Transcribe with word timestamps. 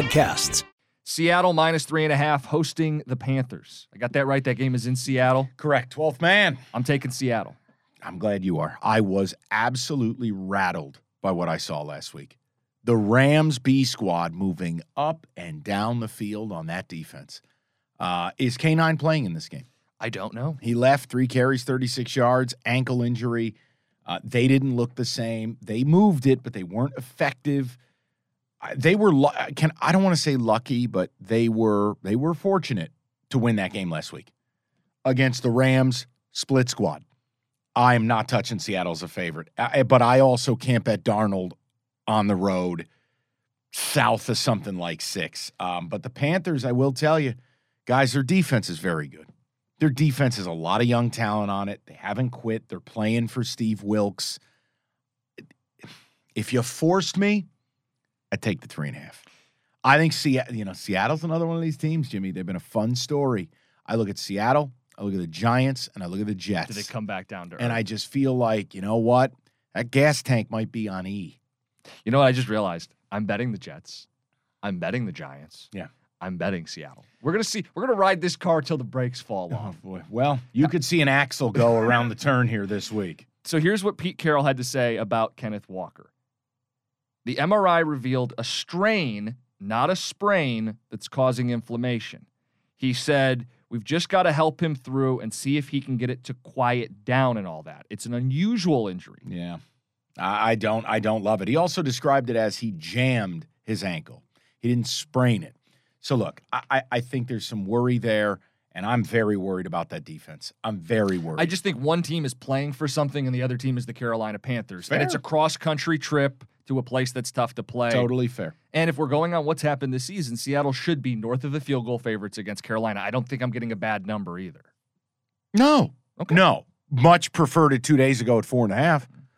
podcasts. 0.00 0.64
Seattle 1.04 1.52
minus 1.52 1.84
three 1.84 2.04
and 2.04 2.12
a 2.12 2.16
half 2.16 2.46
hosting 2.46 3.02
the 3.06 3.16
Panthers. 3.16 3.86
I 3.94 3.98
got 3.98 4.14
that 4.14 4.26
right. 4.26 4.42
That 4.42 4.54
game 4.54 4.74
is 4.74 4.86
in 4.86 4.96
Seattle. 4.96 5.50
Correct. 5.58 5.94
12th 5.94 6.22
man. 6.22 6.56
I'm 6.72 6.84
taking 6.84 7.10
Seattle. 7.10 7.54
I'm 8.02 8.18
glad 8.18 8.42
you 8.42 8.60
are. 8.60 8.78
I 8.80 9.02
was 9.02 9.34
absolutely 9.50 10.30
rattled 10.30 11.00
by 11.20 11.32
what 11.32 11.50
I 11.50 11.58
saw 11.58 11.82
last 11.82 12.14
week. 12.14 12.38
The 12.82 12.96
Rams 12.96 13.58
B 13.58 13.84
squad 13.84 14.32
moving 14.32 14.80
up 14.96 15.26
and 15.36 15.62
down 15.62 16.00
the 16.00 16.08
field 16.08 16.50
on 16.50 16.66
that 16.68 16.88
defense. 16.88 17.42
Uh, 17.98 18.30
is 18.38 18.56
K9 18.56 18.98
playing 18.98 19.26
in 19.26 19.34
this 19.34 19.50
game? 19.50 19.66
I 20.00 20.08
don't 20.08 20.32
know. 20.32 20.56
He 20.62 20.74
left 20.74 21.10
three 21.10 21.26
carries, 21.26 21.64
36 21.64 22.16
yards, 22.16 22.54
ankle 22.64 23.02
injury. 23.02 23.54
Uh, 24.06 24.20
they 24.24 24.48
didn't 24.48 24.76
look 24.76 24.94
the 24.94 25.04
same. 25.04 25.58
They 25.60 25.84
moved 25.84 26.26
it, 26.26 26.42
but 26.42 26.54
they 26.54 26.62
weren't 26.62 26.94
effective 26.96 27.76
they 28.76 28.94
were 28.94 29.12
can 29.56 29.72
I 29.80 29.92
don't 29.92 30.02
want 30.02 30.16
to 30.16 30.20
say 30.20 30.36
lucky, 30.36 30.86
but 30.86 31.10
they 31.20 31.48
were 31.48 31.94
they 32.02 32.16
were 32.16 32.34
fortunate 32.34 32.92
to 33.30 33.38
win 33.38 33.56
that 33.56 33.72
game 33.72 33.90
last 33.90 34.12
week 34.12 34.32
against 35.04 35.42
the 35.42 35.50
Rams 35.50 36.06
split 36.32 36.68
squad. 36.68 37.04
I 37.74 37.94
am 37.94 38.06
not 38.06 38.28
touching 38.28 38.58
Seattle 38.58 38.92
as 38.92 39.02
a 39.02 39.08
favorite, 39.08 39.48
but 39.86 40.02
I 40.02 40.20
also 40.20 40.56
can't 40.56 40.84
bet 40.84 41.04
Darnold 41.04 41.52
on 42.06 42.26
the 42.26 42.34
road 42.34 42.86
south 43.72 44.28
of 44.28 44.36
something 44.36 44.76
like 44.76 45.00
six. 45.00 45.52
Um, 45.60 45.88
but 45.88 46.02
the 46.02 46.10
Panthers, 46.10 46.64
I 46.64 46.72
will 46.72 46.92
tell 46.92 47.20
you, 47.20 47.34
guys, 47.86 48.12
their 48.12 48.24
defense 48.24 48.68
is 48.68 48.80
very 48.80 49.06
good. 49.06 49.26
Their 49.78 49.90
defense 49.90 50.36
has 50.36 50.46
a 50.46 50.52
lot 50.52 50.80
of 50.80 50.88
young 50.88 51.10
talent 51.10 51.50
on 51.50 51.68
it. 51.68 51.80
They 51.86 51.94
haven't 51.94 52.30
quit. 52.30 52.68
They're 52.68 52.80
playing 52.80 53.28
for 53.28 53.44
Steve 53.44 53.82
Wilks. 53.82 54.38
If 56.34 56.52
you 56.52 56.62
forced 56.62 57.16
me, 57.16 57.46
I 58.32 58.36
take 58.36 58.60
the 58.60 58.68
three 58.68 58.88
and 58.88 58.96
a 58.96 59.00
half. 59.00 59.24
I 59.82 59.96
think 59.96 60.12
Seattle, 60.12 60.54
you 60.54 60.64
know, 60.64 60.72
Seattle's 60.72 61.24
another 61.24 61.46
one 61.46 61.56
of 61.56 61.62
these 61.62 61.76
teams, 61.76 62.08
Jimmy. 62.08 62.30
They've 62.30 62.46
been 62.46 62.56
a 62.56 62.60
fun 62.60 62.94
story. 62.94 63.48
I 63.86 63.96
look 63.96 64.08
at 64.08 64.18
Seattle, 64.18 64.72
I 64.98 65.02
look 65.02 65.14
at 65.14 65.20
the 65.20 65.26
Giants, 65.26 65.88
and 65.94 66.04
I 66.04 66.06
look 66.06 66.20
at 66.20 66.26
the 66.26 66.34
Jets. 66.34 66.68
Did 66.68 66.76
they 66.76 66.82
come 66.82 67.06
back 67.06 67.28
down 67.28 67.50
to 67.50 67.56
earth? 67.56 67.62
And 67.62 67.72
I 67.72 67.82
just 67.82 68.08
feel 68.12 68.36
like, 68.36 68.74
you 68.74 68.82
know 68.82 68.96
what? 68.96 69.32
That 69.74 69.90
gas 69.90 70.22
tank 70.22 70.50
might 70.50 70.70
be 70.70 70.88
on 70.88 71.06
E. 71.06 71.40
You 72.04 72.12
know 72.12 72.18
what 72.18 72.26
I 72.26 72.32
just 72.32 72.48
realized? 72.48 72.94
I'm 73.10 73.24
betting 73.24 73.52
the 73.52 73.58
Jets. 73.58 74.06
I'm 74.62 74.78
betting 74.78 75.06
the 75.06 75.12
Giants. 75.12 75.70
Yeah. 75.72 75.86
I'm 76.20 76.36
betting 76.36 76.66
Seattle. 76.66 77.04
We're 77.22 77.32
gonna 77.32 77.44
see. 77.44 77.64
We're 77.74 77.86
gonna 77.86 77.98
ride 77.98 78.20
this 78.20 78.36
car 78.36 78.60
till 78.60 78.76
the 78.76 78.84
brakes 78.84 79.20
fall 79.22 79.48
oh, 79.52 79.56
off. 79.56 79.76
Oh 79.82 79.88
boy. 79.88 80.02
Well, 80.10 80.38
you 80.52 80.68
could 80.68 80.84
see 80.84 81.00
an 81.00 81.08
axle 81.08 81.50
go 81.50 81.78
around 81.78 82.10
the 82.10 82.14
turn 82.14 82.46
here 82.46 82.66
this 82.66 82.92
week. 82.92 83.26
So 83.44 83.58
here's 83.58 83.82
what 83.82 83.96
Pete 83.96 84.18
Carroll 84.18 84.44
had 84.44 84.58
to 84.58 84.64
say 84.64 84.96
about 84.98 85.36
Kenneth 85.36 85.68
Walker. 85.68 86.12
The 87.24 87.36
MRI 87.36 87.86
revealed 87.86 88.32
a 88.38 88.44
strain, 88.44 89.36
not 89.58 89.90
a 89.90 89.96
sprain, 89.96 90.78
that's 90.90 91.08
causing 91.08 91.50
inflammation. 91.50 92.26
He 92.74 92.92
said, 92.92 93.46
We've 93.68 93.84
just 93.84 94.08
got 94.08 94.24
to 94.24 94.32
help 94.32 94.60
him 94.60 94.74
through 94.74 95.20
and 95.20 95.32
see 95.32 95.56
if 95.56 95.68
he 95.68 95.80
can 95.80 95.96
get 95.96 96.10
it 96.10 96.24
to 96.24 96.34
quiet 96.34 97.04
down 97.04 97.36
and 97.36 97.46
all 97.46 97.62
that. 97.62 97.86
It's 97.88 98.04
an 98.04 98.12
unusual 98.12 98.88
injury. 98.88 99.22
Yeah. 99.24 99.58
I 100.18 100.56
don't 100.56 100.84
I 100.86 100.98
don't 100.98 101.22
love 101.22 101.40
it. 101.40 101.48
He 101.48 101.56
also 101.56 101.80
described 101.80 102.30
it 102.30 102.36
as 102.36 102.58
he 102.58 102.72
jammed 102.76 103.46
his 103.62 103.84
ankle. 103.84 104.24
He 104.58 104.68
didn't 104.68 104.88
sprain 104.88 105.42
it. 105.44 105.56
So 106.00 106.16
look, 106.16 106.42
I, 106.52 106.82
I 106.90 107.00
think 107.00 107.28
there's 107.28 107.46
some 107.46 107.64
worry 107.64 107.98
there. 107.98 108.40
And 108.72 108.86
I'm 108.86 109.02
very 109.02 109.36
worried 109.36 109.66
about 109.66 109.88
that 109.88 110.04
defense. 110.04 110.52
I'm 110.62 110.78
very 110.78 111.18
worried. 111.18 111.40
I 111.40 111.46
just 111.46 111.64
think 111.64 111.78
one 111.78 112.02
team 112.02 112.24
is 112.24 112.34
playing 112.34 112.72
for 112.72 112.86
something 112.86 113.26
and 113.26 113.34
the 113.34 113.42
other 113.42 113.56
team 113.56 113.76
is 113.76 113.86
the 113.86 113.92
Carolina 113.92 114.38
Panthers. 114.38 114.88
Fair. 114.88 114.96
And 114.96 115.04
it's 115.04 115.14
a 115.14 115.18
cross 115.18 115.56
country 115.56 115.98
trip 115.98 116.44
to 116.70 116.78
a 116.78 116.82
place 116.82 117.10
that's 117.10 117.32
tough 117.32 117.54
to 117.56 117.62
play. 117.62 117.90
Totally 117.90 118.28
fair. 118.28 118.54
And 118.72 118.88
if 118.88 118.96
we're 118.96 119.08
going 119.08 119.34
on 119.34 119.44
what's 119.44 119.62
happened 119.62 119.92
this 119.92 120.04
season, 120.04 120.36
Seattle 120.36 120.72
should 120.72 121.02
be 121.02 121.16
north 121.16 121.42
of 121.42 121.50
the 121.50 121.60
field 121.60 121.84
goal 121.84 121.98
favorites 121.98 122.38
against 122.38 122.62
Carolina. 122.62 123.00
I 123.00 123.10
don't 123.10 123.28
think 123.28 123.42
I'm 123.42 123.50
getting 123.50 123.72
a 123.72 123.76
bad 123.76 124.06
number 124.06 124.38
either. 124.38 124.62
No. 125.52 125.94
Okay. 126.20 126.34
No. 126.34 126.66
Much 126.88 127.32
preferred 127.32 127.72
it 127.72 127.82
two 127.82 127.96
days 127.96 128.20
ago 128.20 128.38
at 128.38 128.44
four 128.44 128.64
and 128.64 128.72
a 128.72 128.76
half. 128.76 129.08